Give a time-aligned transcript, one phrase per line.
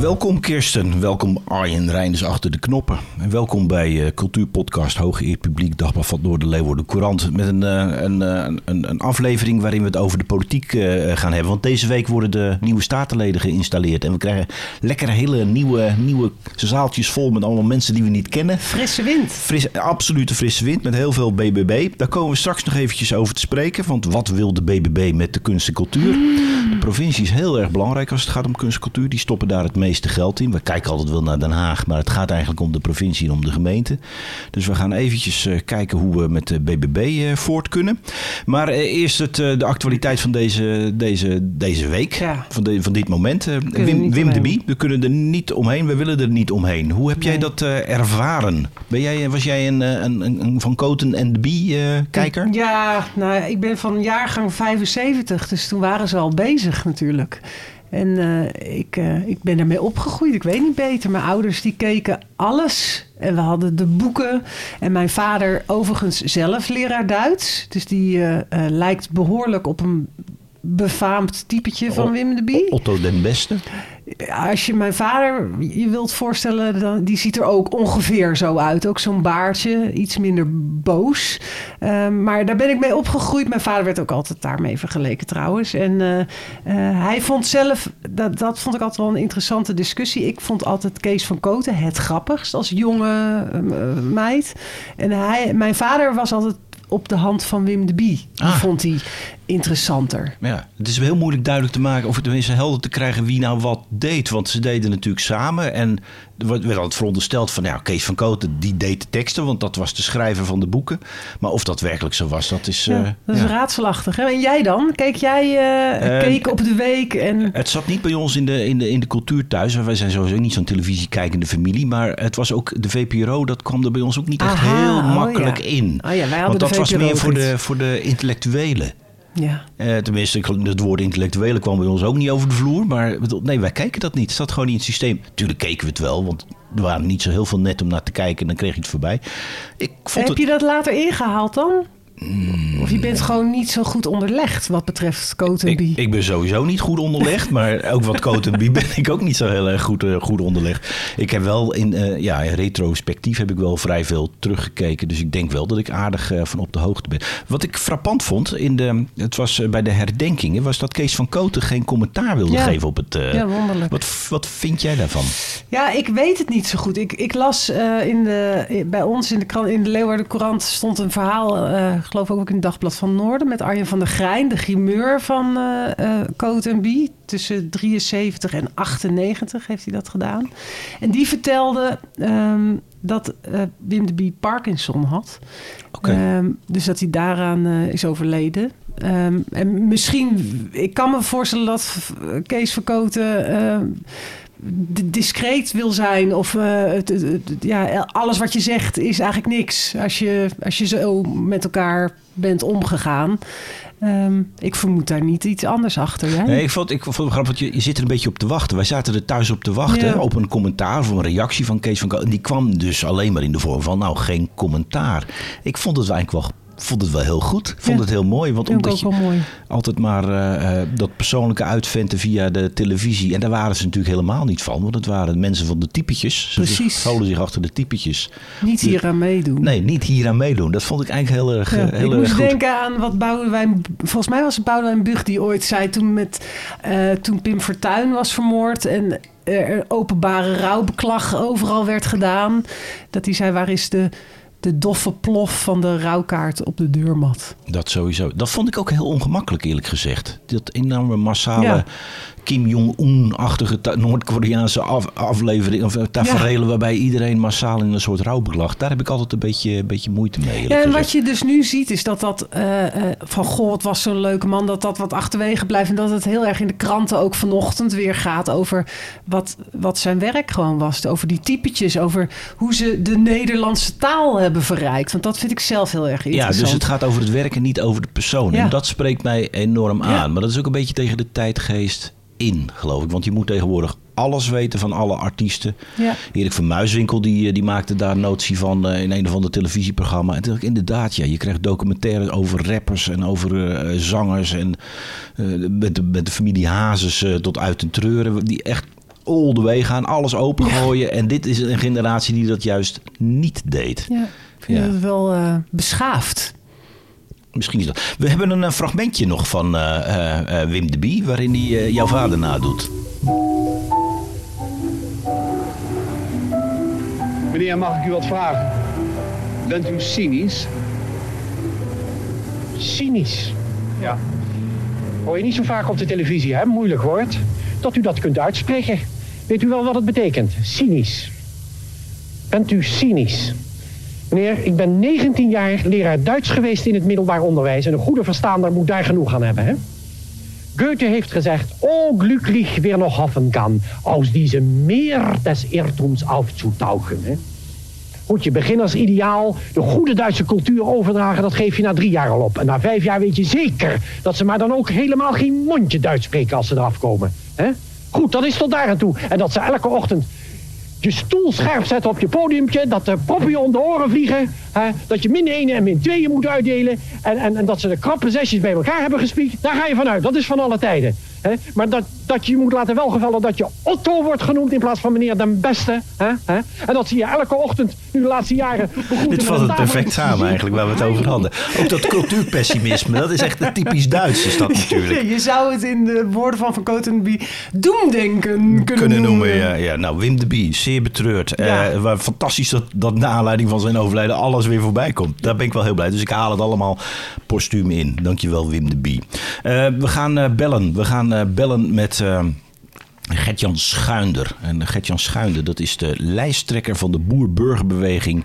[0.00, 2.98] Welkom Kirsten, welkom Arjen Reinders achter de knoppen.
[3.18, 7.32] En welkom bij uh, Cultuurpodcast Hooggeëerd Publiek, Dagblad van Noord de Leeuwarden Courant.
[7.32, 10.70] Met een, uh, een, een, een, aflevering waarin we het over de politiek
[11.14, 11.50] gaan hebben.
[11.50, 14.04] Want deze week worden de nieuwe statenleden geïnstalleerd.
[14.04, 14.46] En we krijgen
[14.80, 18.58] lekker hele nieuwe, nieuwe zaaltjes vol met allemaal mensen die we niet kennen.
[18.58, 19.32] Frisse wind.
[19.32, 21.88] Fris, absolute frisse wind met heel veel BBB.
[21.96, 23.84] Daar komen we straks nog eventjes over te spreken.
[23.86, 26.14] Want wat wil de BBB met de kunst en cultuur?
[26.14, 26.36] Mm.
[26.70, 29.08] De provincie is heel erg belangrijk als het gaat om kunst en cultuur.
[29.08, 30.50] Die stoppen daar het meeste geld in.
[30.50, 33.32] We kijken altijd wel naar Den Haag, maar het gaat eigenlijk om de provincie en
[33.32, 33.98] om de gemeente.
[34.50, 37.98] Dus we gaan eventjes uh, kijken hoe we met de BBB uh, voort kunnen.
[38.46, 42.46] Maar uh, eerst het, de actualiteit van deze, deze, deze week, ja.
[42.48, 43.44] van, de, van dit moment.
[43.44, 46.90] Wim, Wim de Bie, we kunnen er niet omheen, we willen er niet omheen.
[46.90, 47.28] Hoe heb nee.
[47.28, 48.66] jij dat ervaren?
[48.88, 51.76] Ben jij, was jij een, een, een Van Koten en de Bie
[52.10, 52.48] kijker?
[52.50, 57.40] Ja, nou, ik ben van jaargang 75, dus toen waren ze al bezig natuurlijk.
[57.90, 60.34] En uh, ik, uh, ik ben ermee opgegroeid.
[60.34, 61.10] Ik weet niet beter.
[61.10, 63.06] Mijn ouders die keken alles.
[63.18, 64.42] En we hadden de boeken.
[64.80, 67.66] En mijn vader overigens zelf leraar Duits.
[67.68, 68.38] Dus die uh,
[68.68, 70.08] lijkt behoorlijk op een
[70.66, 72.70] befaamd typetje van Wim de Bie.
[72.70, 73.56] Otto den Beste
[74.28, 78.86] als je mijn vader je wilt voorstellen, dan, die ziet er ook ongeveer zo uit.
[78.86, 80.46] Ook zo'n baardje, iets minder
[80.80, 81.40] boos.
[81.80, 83.48] Um, maar daar ben ik mee opgegroeid.
[83.48, 85.74] Mijn vader werd ook altijd daarmee vergeleken trouwens.
[85.74, 86.24] En uh, uh,
[87.04, 90.26] hij vond zelf, dat, dat vond ik altijd wel een interessante discussie.
[90.26, 94.54] Ik vond altijd Kees van Koten het grappigst als jonge uh, meid.
[94.96, 96.56] En hij, mijn vader was altijd
[96.88, 98.28] op de hand van Wim de Bie.
[98.36, 98.56] Ah.
[98.56, 98.98] vond hij
[99.46, 100.36] interessanter.
[100.40, 103.58] Ja, het is heel moeilijk duidelijk te maken, of tenminste helder te krijgen wie nou
[103.58, 104.30] wat deed.
[104.30, 105.72] Want ze deden natuurlijk samen.
[105.72, 105.98] En
[106.38, 109.76] er werd altijd verondersteld van, nou, Kees van Koten, die deed de teksten, want dat
[109.76, 111.00] was de schrijver van de boeken.
[111.40, 112.84] Maar of dat werkelijk zo was, dat is.
[112.84, 113.48] Ja, uh, dat is ja.
[113.48, 114.16] raadselachtig.
[114.16, 114.24] Hè?
[114.24, 114.92] En jij dan?
[114.94, 115.44] Keek jij
[116.12, 117.14] uh, keek op de week?
[117.14, 117.50] En...
[117.52, 119.74] Het zat niet bij ons in de, in de, in de cultuur thuis.
[119.74, 121.86] Wij zijn sowieso niet zo'n televisiekijkende familie.
[121.86, 125.02] Maar het was ook de VPRO, dat kwam er bij ons ook niet echt heel
[125.02, 125.70] makkelijk oh ja.
[125.70, 126.00] in.
[126.06, 128.92] Oh ja, wij want dat was meer voor de, voor de intellectuelen.
[129.40, 129.64] Ja.
[129.76, 132.86] Uh, tenminste, het woord intellectuele kwam bij ons ook niet over de vloer.
[132.86, 134.26] Maar nee, wij kijken dat niet.
[134.26, 135.20] Het zat gewoon niet in het systeem.
[135.34, 138.02] Tuurlijk keken we het wel, want er waren niet zo heel veel net om naar
[138.02, 138.40] te kijken.
[138.40, 139.20] En dan kreeg je het voorbij.
[139.76, 140.38] Ik vond Heb het...
[140.38, 141.86] je dat later ingehaald dan?
[142.18, 142.80] Mm.
[142.80, 146.64] Of je bent gewoon niet zo goed onderlegd wat betreft Cote ik, ik, ben sowieso
[146.64, 150.04] niet goed onderlegd, maar ook wat Cote ben ik ook niet zo heel erg goed,
[150.04, 150.94] uh, goed onderlegd.
[151.16, 155.20] Ik heb wel in, uh, ja, in retrospectief heb ik wel vrij veel teruggekeken, dus
[155.20, 157.20] ik denk wel dat ik aardig uh, van op de hoogte ben.
[157.46, 161.28] Wat ik frappant vond, in de, het was bij de herdenkingen, was dat Kees van
[161.28, 162.62] Koten geen commentaar wilde ja.
[162.62, 163.14] geven op het...
[163.32, 163.90] ja, wonderlijk.
[163.90, 165.24] Wat, wat vind jij daarvan?
[165.68, 166.96] Ja, ik weet het niet zo goed.
[166.96, 167.68] Ik, ik las
[168.04, 171.56] in de, bij ons in de, krant, in de Leeuwarden Courant stond een verhaal
[172.06, 175.56] geloof ook in het Dagblad van Noorden met Arjen van der Grijn, de grimeur van
[175.56, 177.10] uh, Coat en Bie.
[177.24, 180.50] Tussen 73 en 98 heeft hij dat gedaan.
[181.00, 185.38] En die vertelde um, dat uh, Wim de Bie Parkinson had.
[185.92, 186.36] Okay.
[186.36, 188.70] Um, dus dat hij daaraan is overleden.
[189.04, 192.12] Um, en misschien, ik kan me voorstellen dat
[192.42, 194.02] Kees Verkoten
[195.04, 196.92] discreet wil zijn of uh,
[197.60, 202.14] ja, alles wat je zegt is eigenlijk niks als je, als je zo met elkaar
[202.32, 203.38] bent omgegaan.
[204.02, 206.28] Um, ik vermoed daar niet iets anders achter.
[206.38, 206.42] Hè?
[206.42, 208.46] Nee, ik vond, ik vond het grappig, je, je zit er een beetje op te
[208.46, 208.76] wachten.
[208.76, 210.18] Wij zaten er thuis op te wachten ja.
[210.18, 212.18] op een commentaar of een reactie van Kees van Ko.
[212.18, 215.26] En die kwam dus alleen maar in de vorm van, nou, geen commentaar.
[215.62, 217.74] Ik vond het eigenlijk wel vond het wel heel goed.
[217.78, 218.00] Vond Ja.
[218.00, 218.52] het heel mooi.
[218.52, 219.42] Want Vind omdat ook je wel mooi.
[219.68, 223.34] altijd maar eh, eh, dat persoonlijke uitventen via de televisie.
[223.34, 224.82] En daar waren ze natuurlijk helemaal niet van.
[224.82, 226.48] Want het waren mensen van de typetjes.
[226.52, 227.00] Ze Precies.
[227.00, 228.30] scholen zich achter de typetjes.
[228.60, 229.62] Niet hier aan meedoen.
[229.62, 230.70] Nee, niet hier aan meedoen.
[230.70, 232.48] Dat vond ik eigenlijk heel erg, Ja, eh, heel ik erg moest goed.
[232.48, 233.82] denken aan wat Boudewijn...
[233.98, 236.46] Volgens mij was het Boudewijn Bug die ooit zei toen, met,
[237.22, 238.84] toen Pim Fortuyn was vermoord...
[238.84, 242.64] en er openbare rouwbeklag overal werd gedaan.
[243.10, 244.08] Dat hij zei, waar is de,
[244.66, 247.56] de doffe plof van de rouwkaart op de deurmat?
[247.66, 248.30] Dat sowieso.
[248.34, 250.40] Dat vond ik ook heel ongemakkelijk, eerlijk gezegd.
[250.46, 251.84] Dat enorme massale Ja.
[252.46, 258.76] Kim Jong-un-achtige Noord-Koreaanse af, aflevering of eh, taferelen waarbij iedereen massaal in een soort rouwbeklag.
[258.76, 260.68] Daar heb ik altijd een beetje, een beetje moeite mee.
[260.68, 263.82] Ja, en wat je dus nu ziet is dat dat eh, eh, van goh, het
[263.82, 265.90] was zo'n leuke man, dat dat wat achterwege blijft.
[265.90, 268.86] En dat het heel erg in de kranten ook vanochtend weer gaat over
[269.24, 271.06] wat, wat zijn werk gewoon was.
[271.06, 275.12] Over die typetjes, over hoe ze de Nederlandse taal hebben verrijkt.
[275.12, 276.64] Want dat vind ik zelf heel erg Ja, interessant.
[276.64, 278.52] dus het gaat over het werk en niet over de persoon.
[278.52, 278.58] Ja.
[278.62, 280.08] En dat spreekt mij enorm Ja.
[280.22, 280.32] aan.
[280.32, 283.10] Maar dat is ook een beetje tegen de tijdgeest in, geloof ik.
[283.10, 285.76] Want je moet tegenwoordig alles weten van alle artiesten.
[285.96, 286.14] Ja.
[286.32, 289.50] Erik van Muiswinkel die, eh, die maakte daar notie van eh, in een of ander
[289.50, 290.34] televisieprogramma.
[290.34, 294.52] En toen dacht ik, inderdaad, ja, je krijgt documentaires over rappers en over eh, zangers.
[294.52, 294.74] En
[295.70, 298.44] met, de, met de familie Hazes eh, tot uit en treuren.
[298.44, 298.84] Die echt
[299.24, 301.12] all the way gaan, alles opengooien.
[301.12, 304.06] En dit is een generatie die dat juist niet deed.
[304.08, 304.22] Ja,
[304.58, 304.84] ik vind Ja.
[304.84, 305.34] het wel
[305.70, 306.54] beschaafd.
[307.56, 308.00] Misschien is dat.
[308.18, 312.06] We hebben een eh, fragmentje nog van eh, eh, Wim de Bie, waarin hij jouw
[312.06, 312.90] vader nadoet.
[317.52, 318.72] Meneer, mag ik u wat vragen?
[319.68, 320.66] Bent u cynisch?
[322.78, 323.52] Cynisch.
[324.00, 324.18] Ja.
[325.24, 326.64] Hoor je niet zo vaak op de televisie, hè?
[326.64, 327.38] Moeilijk woord.
[327.80, 328.98] Dat u dat kunt uitspreken.
[329.46, 330.52] Weet u wel wat het betekent?
[330.62, 331.30] Cynisch.
[332.48, 333.52] Bent u cynisch?
[334.30, 337.86] Meneer, ik ben 19 jaar leraar Duits geweest in het middelbaar onderwijs.
[337.86, 339.74] En een goede verstaander moet daar genoeg aan hebben, hè?
[340.76, 347.18] Goethe heeft gezegd, O glücklich wer noch hoffen kann, aus diesem Meer des Irrtums aufzutauchen.
[347.22, 347.36] Hè?
[348.26, 352.40] Goed, je beginnersideaal, de goede Duitse cultuur overdragen, dat geef je na drie jaar al
[352.40, 352.58] op.
[352.58, 356.00] En na vijf jaar weet je zeker dat ze maar dan ook helemaal geen mondje
[356.00, 357.32] Duits spreken als ze eraf komen.
[358.10, 359.14] Goed, dat is tot daar aan toe.
[359.28, 360.24] En dat ze elke ochtend
[361.00, 364.54] je stoel scherp zetten op je podiumpje, dat de proppen je om de oren vliegen,
[364.72, 364.90] hè?
[365.06, 367.98] dat je min 1 en min 2 moet uitdelen en, en, en dat ze de
[367.98, 370.22] krappe zesjes bij elkaar hebben gespiekt, daar ga je vanuit.
[370.22, 371.16] Dat is van alle tijden.
[371.48, 371.54] Hè?
[371.74, 375.00] Maar dat, dat je je moet laten welgevallen dat je Otto wordt genoemd in plaats
[375.00, 376.02] van meneer den Beste.
[376.16, 376.30] Hè?
[376.44, 376.58] Hè?
[376.86, 378.90] En dat zie je elke ochtend, nu de laatste jaren,
[379.28, 381.50] Dit een het perfect samen eigenlijk, waar we het over hadden.
[381.80, 385.22] Ook dat cultuurpessimisme, dat is echt een typisch Duits is dat natuurlijk.
[385.36, 387.38] Je zou het in de woorden van Van Cotenby
[387.72, 389.96] doemdenken kunnen, Kunnen noemen, ja, ja.
[389.96, 391.52] Nou, Wim de Bie, zeer betreurd.
[391.56, 391.90] Ja.
[391.90, 395.42] Eh, waar fantastisch dat, dat na aanleiding van zijn overlijden alles weer voorbij komt.
[395.42, 396.10] Daar ben ik wel heel blij.
[396.10, 396.98] Dus ik haal het allemaal
[397.46, 398.18] postuum in.
[398.22, 399.22] Dankjewel, Wim de Bie.
[399.62, 400.94] Eh, we gaan eh, bellen.
[400.94, 402.20] We gaan eh, bellen met...
[402.20, 402.44] eh,
[403.28, 404.56] Gertjan Schuinder.
[404.62, 408.44] En Gertjan Schuinder, dat is de lijsttrekker van de Boer-Burgerbeweging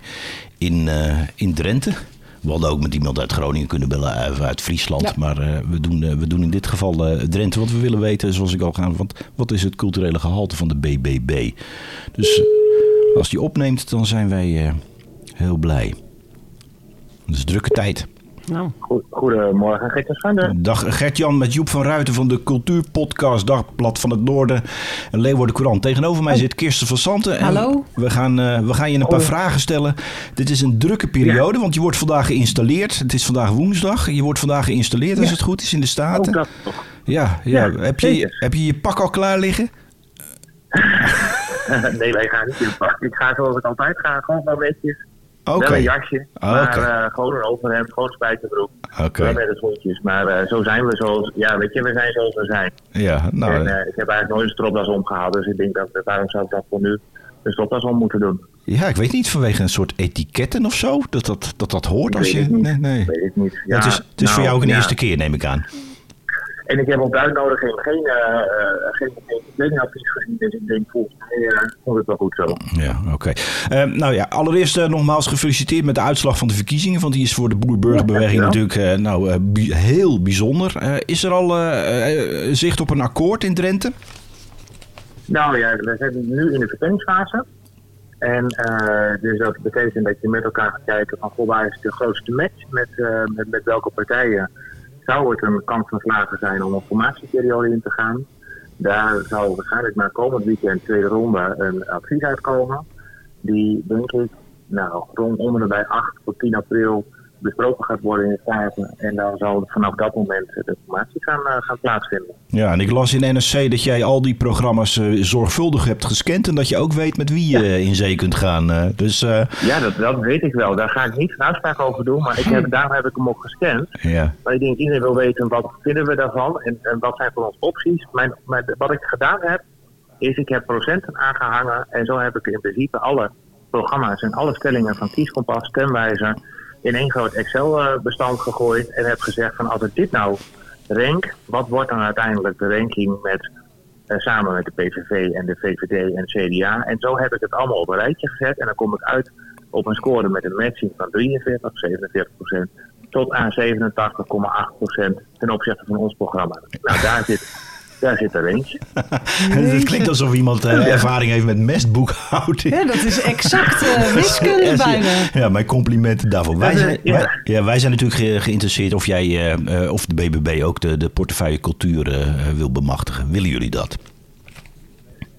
[0.57, 1.93] in, eh, in Drenthe.
[2.41, 5.01] We hadden ook met iemand uit Groningen kunnen bellen, uit, Friesland.
[5.01, 5.13] Ja.
[5.15, 5.35] Maar
[5.69, 6.91] we, doen, we doen in dit geval
[7.29, 7.59] Drenthe.
[7.59, 10.67] Want we willen weten, zoals ik al ga, want wat is het culturele gehalte van
[10.67, 11.51] de BBB?
[12.11, 12.41] Dus
[13.15, 14.73] als die opneemt, dan zijn wij
[15.33, 15.93] heel blij.
[17.25, 18.07] Het is drukke tijd.
[18.51, 20.51] Nou, Goed- Goedemorgen, Gertjan Schuinder.
[20.55, 24.63] Dag Gert-Jan met Joep van Ruiten van de Cultuurpodcast Dagblad van het Noorden
[25.11, 25.81] en Leeuwarden Courant.
[25.81, 27.37] Tegenover mij zit Kirsten van Santen.
[27.37, 27.85] En Hallo.
[27.95, 29.25] We gaan, eh, we gaan je een paar Oh.
[29.25, 29.95] vragen stellen.
[30.33, 32.99] Dit is een drukke periode, want je wordt vandaag geïnstalleerd.
[32.99, 34.09] Het is vandaag woensdag.
[34.11, 35.31] Je wordt vandaag geïnstalleerd als Ja.
[35.33, 36.27] het goed is in de Staten.
[36.27, 36.83] Ook dat toch.
[37.03, 37.65] Ja, ja.
[37.65, 39.69] Ja, heb, je, heb je je pak al klaar liggen?
[41.99, 42.97] nee, wij gaan niet in het pak.
[43.01, 45.05] Ik ga zoals ik altijd ga, gewoon wel netjes.
[45.43, 45.67] Oké.
[45.67, 48.69] Wel een jasje, maar eh, gewoon een overhemd, gewoon spijkerbroek.
[49.01, 49.23] Oké.
[49.23, 49.99] Wel met de schoentjes.
[50.03, 52.71] Maar eh, zo zijn we zoals, ja weet je, we zijn zoals we zijn.
[52.91, 55.89] Ja, nou, en eh, ik heb eigenlijk nooit een stropdas omgehaald, dus ik denk dat
[56.03, 56.99] waarom zou ik dat voor nu
[57.43, 58.45] een stropdas om moeten doen?
[58.63, 62.15] ja, ik weet niet vanwege een soort etiketten of zo, dat dat, dat, dat hoort
[62.15, 62.49] als je...
[62.49, 63.05] Nee, nee.
[63.05, 63.61] Weet ik niet.
[63.65, 64.75] Ja, het is, het is voor nou, jou ook een ja.
[64.75, 65.65] eerste keer, neem ik aan.
[66.65, 68.43] En ik heb op de uitnodiging geen, eh, eh,
[68.91, 72.55] geen, geen kledingadvies gezien, dus ik denk volgens mij eh, komt het wel goed zo.
[72.81, 73.31] Ja, oké.
[73.69, 77.01] Eh, nou ja, allereerst nogmaals gefeliciteerd met de uitslag van de verkiezingen.
[77.01, 81.01] Want die is voor de Boer-Burgerbeweging Ja, natuurlijk nou, bi- heel bijzonder.
[81.05, 81.73] Is er al
[82.55, 83.91] zicht op een akkoord in Drenthe?
[85.25, 87.45] Nou ja, we zijn nu in de verkenningsfase.
[88.19, 88.45] En
[89.21, 92.31] dus dat betekent dat je met elkaar gaat kijken van goh, waar is de grootste
[92.31, 92.87] match met,
[93.35, 94.51] met, met welke partijen
[95.05, 98.25] zou het een kans van slagen zijn om een formatieperiode in te gaan.
[98.77, 102.85] Daar zal waarschijnlijk na komend weekend, tweede ronde, een advies uitkomen.
[103.41, 104.29] Die denk ik
[104.65, 107.05] nou, rond onder de bij 8 tot 10 april
[107.41, 108.93] besproken gaat worden in de Staten.
[108.97, 112.35] En dan zal vanaf dat moment de formatie gaan, eh, gaan plaatsvinden.
[112.47, 116.47] Ja, en ik las in NSC dat jij al die programma's eh, zorgvuldig hebt gescand.
[116.47, 118.93] En dat je ook weet met wie je eh, in zee kunt gaan.
[118.95, 119.19] dus
[119.61, 120.75] Ja, dat, dat weet ik wel.
[120.75, 122.21] Daar ga ik niet een uitspraak over doen.
[122.21, 123.87] Maar ik heb, daarom heb ik hem ook gescand.
[123.91, 124.33] ja.
[124.43, 127.45] Maar ik denk iedereen wil weten wat vinden we daarvan en, en wat zijn voor
[127.45, 128.07] ons opties.
[128.11, 129.63] Mijn, mijn, wat ik gedaan heb,
[130.19, 133.31] is ik heb procenten aangehangen en zo heb ik in principe alle
[133.69, 136.37] programma's en alle stellingen van Kieskompas, Stemwijzer
[136.81, 140.37] in één groot Excel-bestand gegooid en heb gezegd van als ik dit nou
[140.87, 143.51] rank, wat wordt dan uiteindelijk de ranking met,
[144.05, 146.83] eh, samen met de PVV en de VVD en CDA?
[146.85, 149.31] En zo heb ik het allemaal op een rijtje gezet en dan kom ik uit
[149.69, 152.69] op een score met een matching van 43, 47 procent
[153.09, 156.61] tot aan 87,8 procent ten opzichte van ons programma.
[156.81, 157.70] Nou, daar zit
[158.01, 158.79] daar zit er eentje.
[159.53, 162.75] het klinkt alsof iemand uh, ervaring heeft met mestboekhouding.
[162.75, 165.09] Ja, dat is exact uh, wiskunde bijna.
[165.33, 166.57] Ja, mijn complimenten daarvoor.
[166.57, 170.79] Wij zijn, wij, ja, wij zijn natuurlijk geïnteresseerd of jij uh, of de BBB ook
[170.79, 173.31] de, de portefeuille cultuur wil bemachtigen.
[173.31, 173.97] Willen jullie dat?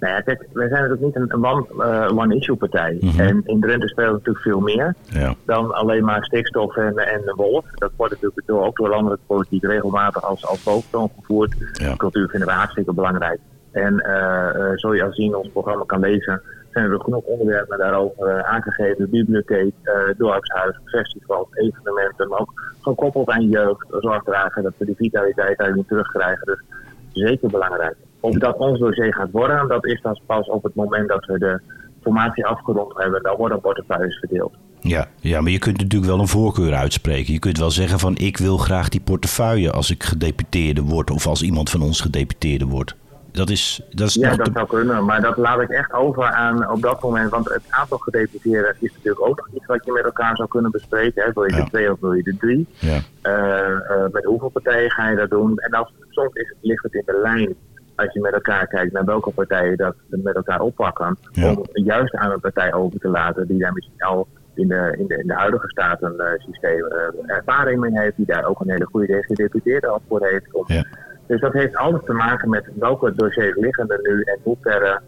[0.03, 2.97] Nou ja, kijk, wij zijn natuurlijk niet een, een one-issue-partij.
[3.01, 3.21] Mhm.
[3.21, 5.35] En in Drenthe spelen natuurlijk veel meer ja.
[5.45, 7.65] dan alleen maar stikstof en, en de wolf.
[7.75, 11.55] Dat wordt natuurlijk door, ook door landelijke politiek regelmatig als, als boventoon gevoerd.
[11.73, 11.97] Ja.
[11.97, 13.39] Cultuur vinden we hartstikke belangrijk.
[13.73, 18.45] En uh, zoals je al zien ons programma kan lezen, zijn er genoeg onderwerpen daarover
[18.45, 19.11] aangegeven.
[19.11, 23.87] Bibliotheek, uh, dorpshuis, festivals, evenementen, maar ook gekoppeld aan jeugd.
[23.91, 26.47] Zorg dragen dat we die vitaliteit daarin terugkrijgen.
[26.47, 26.63] Dus
[27.13, 27.97] zeker belangrijk.
[28.23, 31.39] Of dat ons dossier gaat worden, dat is dan pas op het moment dat we
[31.39, 31.61] de
[32.03, 33.23] formatie afgerond hebben.
[33.23, 34.53] Dan worden portefeuilles verdeeld.
[34.81, 37.33] Ja, ja, maar je kunt natuurlijk wel een voorkeur uitspreken.
[37.33, 41.27] Je kunt wel zeggen van ik wil graag die portefeuille als ik gedeputeerde word of
[41.27, 42.95] als iemand van ons gedeputeerde wordt.
[43.33, 46.71] Dat is, dat is ja, dat zou kunnen, maar dat laat ik echt over aan
[46.71, 47.31] op dat moment.
[47.31, 50.71] Want het aantal gedeputeerden is natuurlijk ook nog iets wat je met elkaar zou kunnen
[50.71, 51.25] bespreken.
[51.25, 51.33] Hè.
[51.33, 51.59] Wil je ja.
[51.59, 52.67] er twee of wil je er drie?
[52.79, 53.01] Ja.
[53.23, 55.59] Uh, uh, met hoeveel partijen ga je dat doen?
[55.59, 57.55] En als, soms is, ligt het in de lijn
[57.95, 62.31] als je met elkaar kijkt naar welke partijen dat met elkaar oppakken, om juist aan
[62.31, 65.35] een partij over te laten die daar misschien al in de, in de, in de
[65.35, 70.27] huidige statensysteem uh, ervaring mee heeft, die daar ook een hele goede gedeputeerde al voor
[70.27, 70.53] heeft.
[70.53, 70.65] Om,
[71.27, 75.03] Dus dat heeft alles te maken met welke dossiers liggen er nu en hoe ver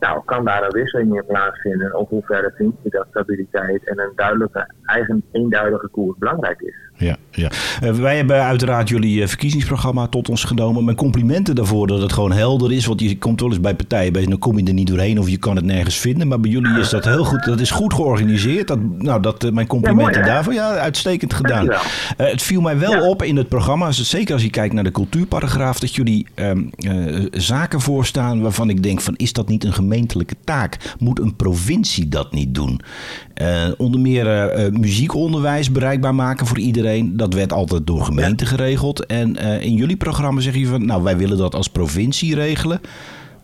[0.00, 1.94] nou, kan daar een wisseling in plaatsvinden?
[1.94, 6.87] Of hoe ver vind je dat stabiliteit en een duidelijke, eigen eenduidige koers belangrijk is?
[6.98, 7.50] Ja, ja.
[7.84, 10.84] Uh, wij hebben uiteraard jullie uh, verkiezingsprogramma tot ons genomen.
[10.84, 12.86] Mijn complimenten daarvoor dat het gewoon helder is.
[12.86, 15.28] Want je komt wel eens bij partijen bij, dan kom je er niet doorheen of
[15.28, 16.28] je kan het nergens vinden.
[16.28, 17.44] Maar bij jullie is dat heel goed.
[17.44, 18.68] Dat is goed georganiseerd.
[18.68, 20.52] Dat, nou, dat, uh, mijn complimenten ja, daarvoor.
[20.52, 21.72] Ja, uitstekend gedaan.
[22.16, 23.08] het viel mij wel ja.
[23.08, 26.62] op in het programma, zeker als je kijkt naar de cultuurparagraaf, dat jullie ehm,
[27.30, 30.94] zaken voorstaan waarvan ik denk van is dat niet een gemeentelijke taak?
[30.98, 32.80] Moet een provincie dat niet doen?
[33.76, 39.06] onder meer muziekonderwijs bereikbaar maken voor iedereen dat werd altijd door gemeenten geregeld.
[39.06, 42.80] En uh, in jullie programma zeg je van, nou wij willen dat als provincie regelen.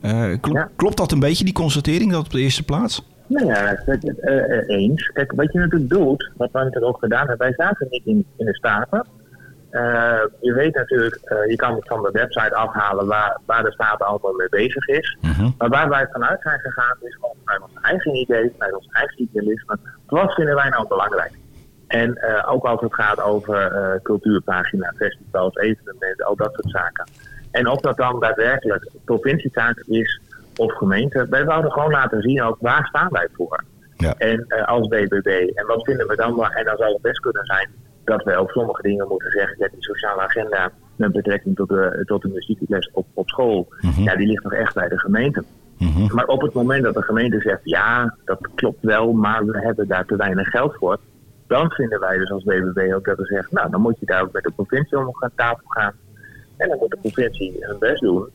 [0.02, 0.68] Uh, kl ja.
[0.76, 3.08] Klopt dat een beetje, die constatering, dat op de eerste plaats?
[3.26, 5.10] Nou ja, uh, eens.
[5.12, 8.26] Kijk, wat je natuurlijk doet, wat we natuurlijk ook gedaan hebben, wij zaten niet in,
[8.36, 9.06] in de Staten.
[10.40, 14.32] je weet natuurlijk, je kan het van de website afhalen waar, waar de Staten allemaal
[14.32, 15.16] mee bezig is.
[15.22, 15.48] Uh -huh.
[15.58, 19.22] Maar waar wij vanuit zijn gegaan is gewoon bij ons eigen idee, bij ons eigen
[19.22, 19.78] idealisme.
[20.06, 21.32] Wat vinden wij nou belangrijk?
[21.86, 27.04] En uh, ook als het gaat over uh, cultuurpagina, festivals, evenementen, al dat soort zaken.
[27.50, 30.20] En of dat dan daadwerkelijk provincietaak is
[30.56, 33.64] of gemeente, wij wouden gewoon laten zien ook waar staan wij voor.
[33.96, 34.14] Ja.
[34.18, 35.50] En uh, als BBB.
[35.54, 36.44] En wat vinden we dan?
[36.44, 37.68] En dan zou het best kunnen zijn
[38.04, 39.58] dat we ook sommige dingen moeten zeggen.
[39.58, 43.90] Dat die sociale agenda met betrekking tot de, tot de muziekles op, op school, mm
[43.90, 44.04] -hmm.
[44.04, 45.44] ja, die ligt nog echt bij de gemeente.
[45.78, 46.14] Mm -hmm.
[46.14, 49.88] Maar op het moment dat de gemeente zegt, ja, dat klopt wel, maar we hebben
[49.88, 50.98] daar te weinig geld voor
[51.54, 54.22] dan vinden wij dus als BBB ook dat we zeggen, nou dan moet je daar
[54.22, 55.92] ook met de provincie om gaan tafel gaan.
[56.56, 58.28] En dan moet de provincie hun best doen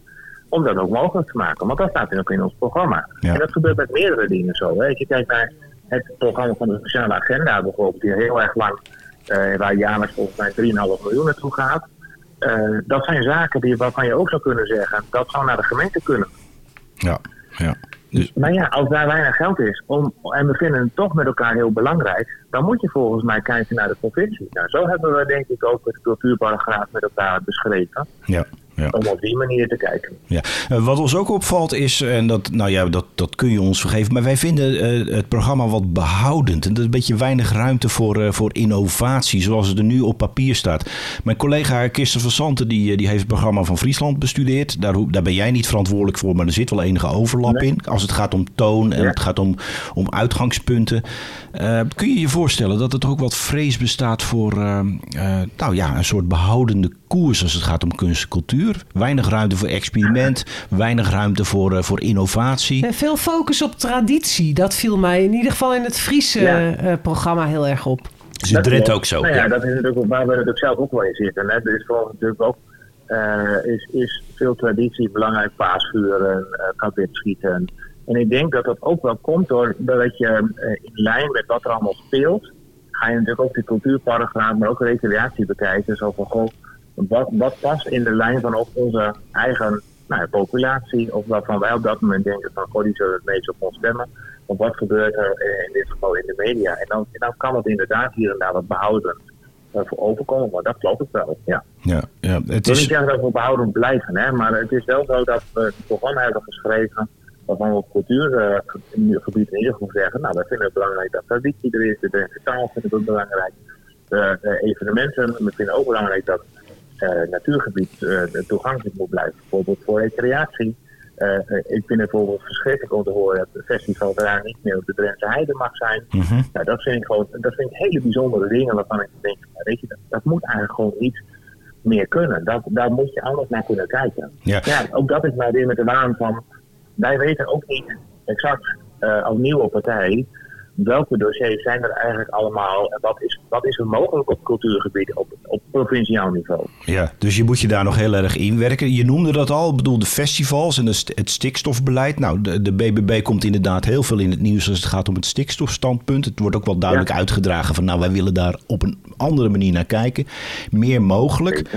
[0.49, 1.67] om dat ook mogelijk te maken.
[1.67, 3.09] Want dat staat ook in ons programma.
[3.19, 3.33] Ja.
[3.33, 4.79] En dat gebeurt met meerdere dingen zo.
[4.79, 4.87] Hè.
[4.87, 5.51] Als je kijkt naar
[5.87, 8.79] het programma van de sociale agenda bijvoorbeeld, die heel erg lang,
[9.27, 11.87] uh, waar jaarlijks volgens mij 3,5 miljoen naartoe gaat.
[12.39, 15.63] Uh, dat zijn zaken die, waarvan je ook zou kunnen zeggen, dat zou naar de
[15.63, 16.27] gemeente kunnen.
[16.95, 17.19] Ja,
[17.57, 17.75] ja.
[18.09, 18.33] Dus...
[18.33, 21.53] Maar ja, als daar weinig geld is om, en we vinden het toch met elkaar
[21.53, 24.47] heel belangrijk, dan moet je volgens mij kijken naar de provincie.
[24.51, 28.07] Nou, zo hebben we denk ik ook het cultuurparagraaf met elkaar beschreven.
[28.25, 28.45] Ja.
[28.79, 28.87] Ja.
[28.91, 30.13] Om op die manier te kijken.
[30.27, 30.43] Ja.
[30.71, 33.81] Uh, wat ons ook opvalt is, en dat, nou ja, dat, dat kun je ons
[33.81, 36.65] vergeven, maar wij vinden uh, het programma wat behoudend.
[36.65, 40.01] En er is een beetje weinig ruimte voor, uh, voor innovatie, zoals het er nu
[40.01, 40.89] op papier staat.
[41.23, 44.81] Mijn collega Kirsten van Santen, die, die heeft het programma van Friesland bestudeerd.
[44.81, 47.67] Daar, daar ben jij niet verantwoordelijk voor, maar er zit wel enige overlap nee.
[47.67, 47.79] in.
[47.85, 49.07] Als het gaat om toon en ja.
[49.07, 49.55] het gaat om,
[49.93, 51.03] om uitgangspunten.
[51.95, 54.55] kun je je voorstellen dat er toch ook wat vrees bestaat voor
[55.57, 58.83] nou ja, een soort behoudende koers als het gaat om kunst en cultuur?
[58.93, 62.85] Weinig ruimte voor experiment, weinig ruimte voor, uh, voor innovatie.
[62.85, 64.53] En veel focus op traditie.
[64.53, 66.83] Dat viel mij in ieder geval in het Friese ja.
[66.83, 67.99] uh, programma heel erg op.
[68.31, 69.21] Dus in Drenthe ook zo.
[69.21, 71.49] Nou ja, ja, dat is natuurlijk waar we natuurlijk zelf ook wel in zitten.
[71.49, 71.59] Hè.
[71.59, 72.57] Dus voor natuurlijk ook
[73.07, 76.47] uh, is, is veel traditie, belangrijk paasvuren,
[76.95, 77.71] uh, schieten.
[78.05, 81.65] En ik denk dat dat ook wel komt doordat je uh, in lijn met wat
[81.65, 82.51] er allemaal speelt,
[82.91, 85.95] ga je natuurlijk ook de cultuurparagraaf, maar ook recreatie bekijken.
[85.95, 86.47] Zo van, goh,
[87.07, 91.83] wat, wat past in de lijn van onze eigen nou, populatie, of waarvan wij op
[91.83, 94.09] dat moment denken van, goh, die zullen het meest op ons stemmen.
[94.45, 96.75] Of wat gebeurt er in dit geval in de media?
[96.75, 99.21] En dan, dan kan het inderdaad hier en daar wat behoudend
[99.71, 101.63] voor overkomen, maar dat geloof ik wel, ja.
[101.81, 102.55] Ja, ja het is...
[102.55, 105.43] Ik wil niet zeggen dat we behoudend blijven, hè, maar het is wel zo dat
[105.53, 107.09] we het programma hebben geschreven
[107.45, 111.71] waarvan we op cultuurgebied in ieder geval zeggen, nou, we vinden het belangrijk dat traditie
[111.71, 113.53] er is, de taal vinden we belangrijk,
[114.07, 116.41] de, evenementen, we vinden ook belangrijk dat
[117.29, 120.75] natuurgebied uh, toegankelijk moet blijven, bijvoorbeeld voor recreatie.
[121.17, 124.77] Uh, ik vind het bijvoorbeeld verschrikkelijk om te horen dat het festival daar niet meer
[124.77, 126.03] op de Drentse Heide mag zijn.
[126.09, 129.37] Mm nou, dat, vind ik gewoon, dat vind ik hele bijzondere dingen waarvan ik denk,
[129.63, 131.23] weet je, dat, dat, moet eigenlijk gewoon niet
[131.81, 132.43] meer kunnen.
[132.43, 134.31] Dat, daar moet je anders naar kunnen kijken.
[134.41, 134.61] Ja.
[134.63, 136.43] ja ook dat is mij weer met de waan van,
[136.95, 140.25] wij weten ook niet exact uh, als nieuwe partij
[140.83, 145.13] welke dossiers zijn er eigenlijk allemaal en wat is, wat is er mogelijk op cultuurgebied
[145.13, 146.65] op, op provinciaal niveau.
[146.85, 148.93] Ja, dus je moet je daar nog heel erg inwerken.
[148.93, 152.19] Je noemde dat al, bedoel de festivals en het stikstofbeleid.
[152.19, 155.15] Nou, de, de BBB komt inderdaad heel veel in het nieuws als het gaat om
[155.15, 156.25] het stikstofstandpunt.
[156.25, 159.71] Het wordt ook wel duidelijk uitgedragen van nou, wij willen daar op een andere manier
[159.71, 160.27] naar kijken.
[160.71, 161.71] Meer mogelijk.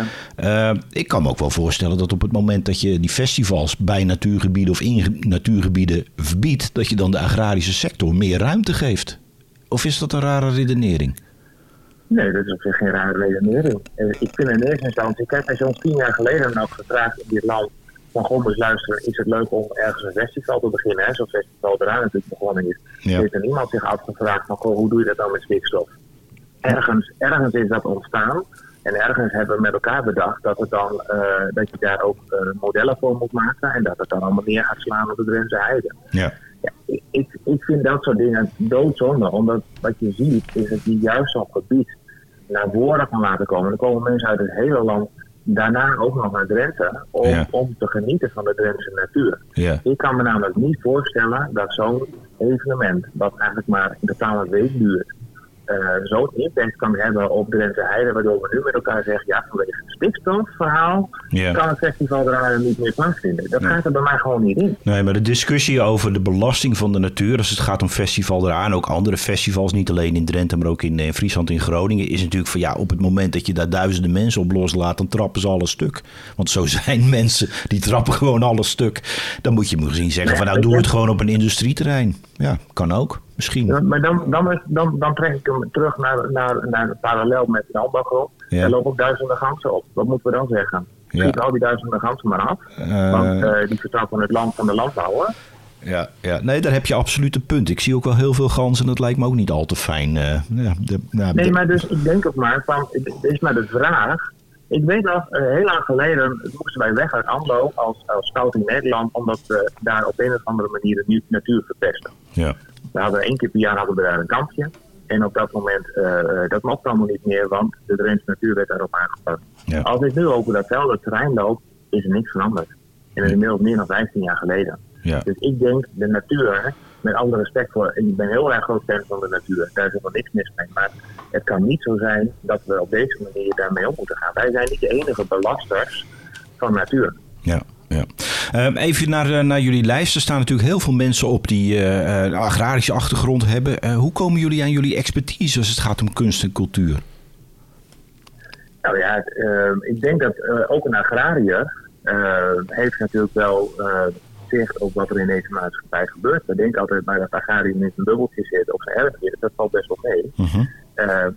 [0.44, 3.76] Uh, ik kan me ook wel voorstellen dat op het moment dat je die festivals
[3.76, 8.90] bij natuurgebieden of in natuurgebieden verbiedt, dat je dan de agrarische sector meer ruimte geeft.
[9.68, 11.20] Of is dat een rare redenering?
[12.06, 13.80] Nee, dat is op zich geen rare redenering.
[13.94, 17.18] Eh, ik vind in eerste instantie, ik heb mij zo'n tien jaar geleden nog gevraagd
[17.18, 17.70] in dit land
[18.12, 21.14] van eens luisteren, is het leuk om ergens een festival te beginnen?
[21.14, 22.78] Zo'n festival eraan natuurlijk begonnen is.
[22.98, 23.18] Ja.
[23.18, 25.88] Heeft er niemand zich afgevraagd van goh, hoe doe je dat dan met stikstof?
[26.60, 28.44] Ergens, ergens is dat ontstaan.
[28.82, 31.20] En ergens hebben we met elkaar bedacht dat, het dan, uh,
[31.50, 33.70] dat je daar ook uh, modellen voor moet maken.
[33.70, 35.94] En dat het dan allemaal neer gaat slaan op de Drentse Heide.
[36.10, 36.32] Ja
[36.62, 39.30] ja, ik, ik vind dat soort dingen doodzonde.
[39.30, 41.96] Omdat wat je ziet is dat je juist zo'n gebied
[42.48, 43.70] naar woorden kan laten komen.
[43.70, 45.08] Er komen mensen uit het hele land
[45.42, 49.40] daarna ook nog naar Drenthe om, om te genieten van de Drentse natuur.
[49.50, 49.80] Ja.
[49.82, 52.06] Ik kan me namelijk niet voorstellen dat zo'n
[52.38, 55.14] evenement, wat eigenlijk maar in totaal een week duurt,
[56.02, 59.82] zo'n impact kan hebben op Drenthe Heide, waardoor we nu met elkaar zeggen, ja, vanwege
[59.84, 61.54] het stikstofverhaal yeah.
[61.54, 63.50] kan het festival er niet meer plaatsvinden.
[63.50, 64.76] Dat gaat er bij mij gewoon niet in.
[64.82, 68.46] Nee, maar de discussie over de belasting van de natuur, als het gaat om festival
[68.46, 72.08] eraan, ook andere festivals, niet alleen in Drenthe, maar ook in, in Friesland, in Groningen,
[72.08, 75.08] is natuurlijk van ja, op het moment dat je daar duizenden mensen op loslaat, dan
[75.08, 76.02] trappen ze alles stuk.
[76.36, 79.00] Want zo zijn mensen, die trappen gewoon alles stuk.
[79.42, 82.16] Dan moet je misschien zeggen van nou, doe het gewoon op een industrieterrein.
[82.42, 83.20] Ja, kan ook.
[83.36, 83.88] Misschien.
[83.88, 87.78] maar dan, dan, dan, dan trek ik hem terug naar, naar, naar parallel met de
[87.78, 88.30] landbouwgrond.
[88.48, 88.62] Ja.
[88.62, 89.84] Er lopen ook duizenden ganzen op.
[89.92, 90.86] Wat moeten we dan zeggen?
[91.08, 92.58] Schiet al die duizenden ganzen maar af.
[92.78, 95.34] Uh, want uh, die vertrappen het land van de landbouwer.
[95.78, 97.68] Ja, ja, nee, daar heb je absoluut een punt.
[97.68, 99.76] Ik zie ook wel heel veel ganzen en dat lijkt me ook niet al te
[99.76, 100.14] fijn.
[100.16, 103.66] Uh, ja, de, nee, maar dus ik denk ook maar van, het is maar de
[103.66, 104.32] vraag.
[104.72, 108.62] Ik weet nog, heel lang geleden moesten wij weg uit Amlo als, als scout in
[108.66, 112.10] Nederland, omdat we daar op een of andere manier de natuur verpesten.
[112.30, 112.54] Ja.
[112.92, 114.70] We hadden één keer per jaar hadden we daar een kampje.
[115.06, 118.68] En op dat moment, uh, dat mocht allemaal niet meer, want de Drentse natuur werd
[118.68, 119.42] daarop aangepast.
[119.82, 122.68] Als ik nu over datzelfde terrein loop, is er niks veranderd.
[122.68, 122.76] En
[123.14, 124.78] dat is inmiddels meer dan 15 jaar geleden.
[125.02, 125.20] Ja.
[125.24, 129.02] Dus ik denk, de natuur, met alle respect voor, ik ben heel erg groot fan
[129.08, 130.66] van de natuur, daar is helemaal niks mis mee.
[130.74, 130.90] Maar
[131.30, 134.30] het kan niet zo zijn dat we op deze manier daarmee om moeten gaan.
[134.34, 136.06] Wij zijn niet de enige belasters
[136.56, 137.14] van natuur.
[137.40, 137.62] Ja.
[137.88, 138.04] Ja.
[138.52, 140.14] Ehm, even naar, eh, naar jullie lijst.
[140.14, 143.94] Er staan natuurlijk heel veel mensen op die uh, agrarische achtergrond hebben.
[143.94, 146.98] hoe komen jullie aan jullie expertise als het gaat om kunst en cultuur?
[148.82, 150.34] Nou ja, ehm, ik denk dat
[150.68, 151.72] ook een agrariër
[152.66, 153.72] heeft natuurlijk wel
[154.56, 156.46] zicht op wat er in deze maatschappij gebeurt.
[156.46, 159.36] We denken altijd bij dat agrariër in een bubbeltje zit of zijn erfenis.
[159.40, 160.32] Dat valt best wel mee.
[160.36, 160.64] Mhm.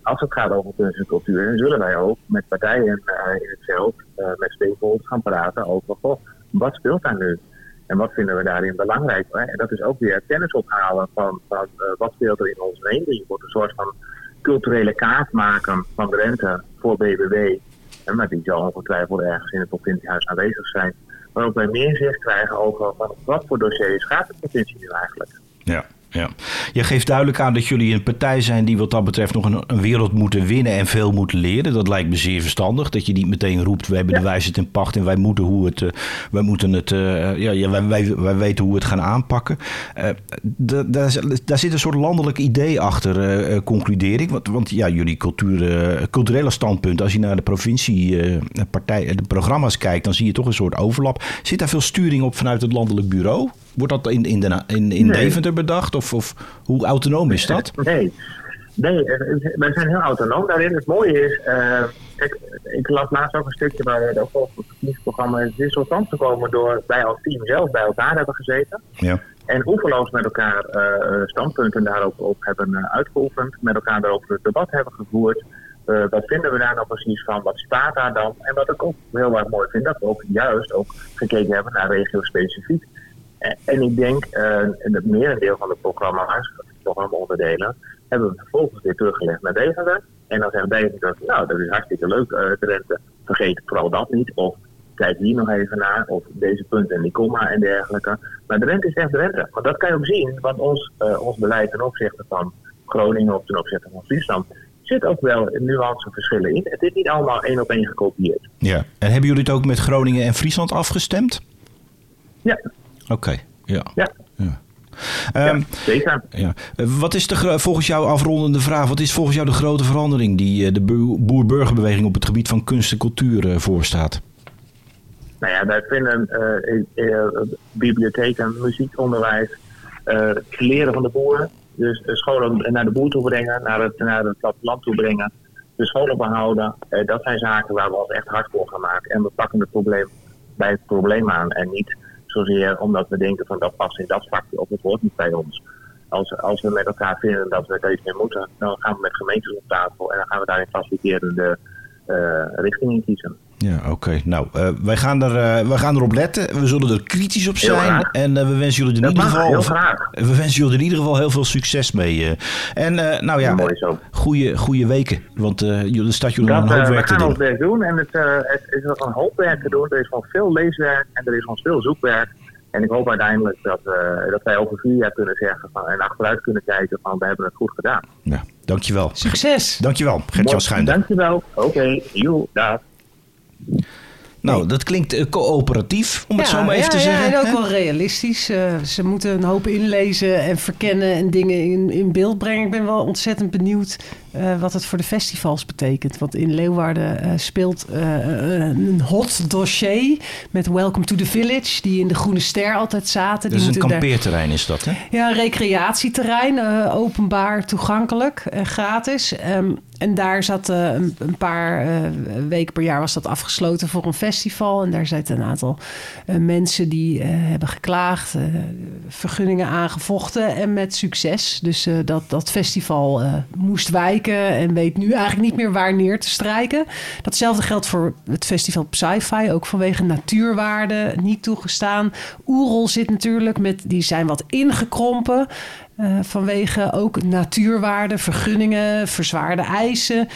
[0.04, 3.65] als het gaat over kunst en cultuur, dan zullen wij ook met partijen in het
[3.65, 6.17] veld, met stakeholders gaan praten over
[6.49, 7.39] wat speelt daar nu?
[7.88, 9.28] En wat vinden we daarin belangrijk?
[9.32, 9.41] Hè?
[9.41, 13.04] En dat is ook weer kennis ophalen van, van wat speelt er in ons heen.
[13.06, 13.93] Je moet een soort van
[14.41, 17.58] culturele kaart maken van de rente voor BBW.
[18.15, 20.93] Maar die zal ongetwijfeld ergens in het provinciehuis aanwezig zijn.
[21.36, 22.93] Maar ook wij meer zicht krijgen over
[23.26, 25.39] wat voor dossiers gaat de provincie nu eigenlijk.
[25.63, 26.30] Ja, ja.
[26.73, 29.63] Je geeft duidelijk aan dat jullie een partij zijn die wat dat betreft nog een,
[29.67, 31.73] een wereld moeten winnen en veel moeten leren.
[31.73, 32.89] Dat lijkt me zeer verstandig.
[32.89, 35.65] Dat je niet meteen roept, we hebben de wijsheid in pacht en wij moeten, hoe
[35.65, 35.89] het, uh,
[36.32, 39.58] wij, moeten het, uh, ja, ja, wij, wij, wij, weten hoe we het gaan aanpakken.
[39.97, 40.10] Uh,
[40.41, 40.86] daar,
[41.45, 44.30] daar zit een soort landelijk idee achter, concludeer ik.
[44.30, 50.04] Want, want ja, jullie cultuur, culturele standpunt, als je naar de provinciepartij, de programma's kijkt,
[50.04, 51.23] dan zie je toch een soort overlap.
[51.43, 53.49] Zit daar veel sturing op vanuit het landelijk bureau?
[53.75, 55.21] Wordt dat in, in, de, in, in nee.
[55.21, 55.95] Deventer bedacht?
[55.95, 56.35] Of, of
[56.65, 57.71] hoe autonoom is dat?
[57.75, 58.13] Nee.
[58.75, 59.03] Nee,
[59.55, 60.75] wij zijn heel autonoom daarin.
[60.75, 61.83] Het mooie is, uh,
[62.15, 65.85] ik, ik las laatst ook een stukje waar we ook over het verkiezingsprogramma is tot
[65.85, 68.81] stand gekomen door wij als team zelf bij elkaar hebben gezeten.
[68.91, 69.19] Ja.
[69.45, 74.43] En oeverloos met elkaar uh, standpunten daarop op hebben uh, uitgeoefend, met elkaar daarover het
[74.43, 75.43] debat hebben gevoerd.
[75.85, 77.41] wat vinden we daar nou precies van?
[77.41, 78.35] Wat staat daar dan?
[78.39, 81.73] En wat ik ook heel erg mooi vind, dat we ook juist ook gekeken hebben
[81.73, 82.85] naar regio-specifiek.
[83.65, 84.25] En ik denk,
[84.84, 86.51] in het merendeel van de programma's,
[86.84, 87.75] programma-onderdelen,
[88.08, 90.03] hebben we vervolgens weer teruggelegd naar Deventer.
[90.27, 92.99] En dan zegt Deventer, nou, dat is hartstikke leuk, uh, Drenthe.
[93.25, 94.31] Vergeet vooral dat niet.
[94.36, 94.55] Of
[94.95, 96.03] kijk hier nog even naar.
[96.08, 98.17] Of deze punten en die komma en dergelijke.
[98.47, 99.47] Maar Drenthe is echt Drenthe.
[99.51, 102.53] Maar dat kan je ook zien, want ons, uh, ons beleid ten opzichte van
[102.86, 104.45] Groningen of ten opzichte van Friesland
[104.81, 106.62] zit ook wel nuanceverschillen in.
[106.63, 108.47] Het is niet allemaal één op één gekopieerd.
[108.58, 111.41] Ja, en hebben jullie het ook met Groningen en Friesland afgestemd?
[112.41, 112.60] Ja.
[113.08, 113.44] Oké, okay.
[113.65, 113.86] ja.
[113.96, 114.12] ja.
[114.36, 114.62] ja.
[115.36, 116.24] Um, ja, zeker.
[116.30, 116.54] Ja.
[117.00, 120.72] Wat is de, volgens jou afrondende vraag, wat is volgens jou de grote verandering die
[120.72, 120.82] de
[121.20, 124.22] boer-burgerbeweging op het gebied van kunst en cultuur uh, voorstaat?
[125.39, 126.30] Nou ja, wij vinden
[126.96, 127.26] uh, uh,
[127.72, 129.58] bibliotheken, muziekonderwijs,
[130.50, 131.50] leren van de boeren.
[131.74, 135.32] Dus de scholen naar de boer toe brengen, naar het, naar het platteland toe brengen.
[135.76, 136.76] De scholen behouden.
[137.06, 139.12] dat zijn zaken waar we ons echt hard voor gaan maken.
[139.12, 140.08] En we pakken het probleem
[140.58, 141.96] bij het probleem aan en niet
[142.36, 145.34] zozeer omdat we denken van dat past in dat vakje of het hoort niet bij
[145.34, 145.62] ons.
[146.10, 149.02] Als, als we met elkaar vinden dat we er iets mee moeten, dan gaan we
[149.02, 151.58] met gemeentes op tafel en dan gaan we daarin faciliterende
[152.08, 153.38] uh, richtingen kiezen.
[153.58, 153.89] Ja, oké.
[153.89, 154.22] Okay.
[154.26, 156.60] Nou, uh, wij, gaan er, uh, wij gaan erop letten.
[156.60, 158.10] We zullen er kritisch op zijn.
[158.12, 159.48] En uh, we wensen jullie er in ieder geval.
[159.48, 160.10] Heel graag.
[160.12, 162.38] We wensen jullie in ieder geval heel veel succes mee.
[162.74, 162.94] en
[163.26, 163.56] nou ja,
[164.12, 165.24] goede, goede weken.
[165.36, 167.18] Want jullie stad jullie dat, een hoop werk te doen.
[167.18, 167.84] We gaan ons werk doen.
[167.84, 168.10] En het,
[168.44, 169.88] het is nog een hoop werk te doen.
[169.89, 172.30] Er is gewoon veel leeswerk en er is gewoon veel zoekwerk.
[172.72, 173.80] En ik hoop uiteindelijk dat,
[174.32, 177.46] dat wij over vier jaar kunnen zeggen van, en achteruit kunnen kijken van we hebben
[177.46, 178.02] het goed gedaan.
[178.22, 179.10] Ja, dankjewel.
[179.13, 179.78] Succes.
[179.78, 180.94] Dankjewel, Gert-Jan Schuinder.
[180.94, 181.44] Dankjewel.
[181.54, 182.04] Oké, okay.
[182.13, 182.80] joe, dag.
[184.45, 187.34] Nou, dat klinkt uh, coöperatief, om ja, het zo maar ja, even te ja, zeggen.
[187.34, 188.49] en ook wel realistisch.
[188.49, 192.65] Uh, ze moeten een hoop inlezen en verkennen en dingen in, in beeld brengen.
[192.65, 193.97] Ik ben wel ontzettend benieuwd
[194.39, 196.17] uh, wat het voor de festivals betekent.
[196.17, 200.17] Want in Leeuwarden speelt een hot dossier
[200.52, 201.82] met Welcome to the Village...
[201.82, 203.50] die in de Groene Ster altijd zaten.
[203.50, 204.91] Die een kampeerterrein is dat, hè?
[205.12, 206.60] Ja, een recreatieterrein.
[206.91, 209.34] openbaar, toegankelijk en gratis.
[209.56, 211.88] Um, en daar zat een, een, paar
[212.48, 214.84] weken per jaar was dat afgesloten voor een festival.
[214.84, 215.78] En daar zaten een aantal
[216.26, 218.36] mensen die hebben geklaagd,
[219.08, 221.60] vergunningen aangevochten en met succes.
[221.62, 223.21] Dus dat, dat festival
[223.56, 226.85] moest wijken en weet nu eigenlijk niet meer waar neer te strijken.
[227.21, 232.13] Datzelfde geldt voor het festival Sci-Fi, ook vanwege natuurwaarden niet toegestaan.
[232.45, 235.47] Oerol zit natuurlijk met, die zijn wat ingekrompen.
[235.99, 240.27] Uh, vanwege ook natuurwaarden, vergunningen, verzwaarde eisen.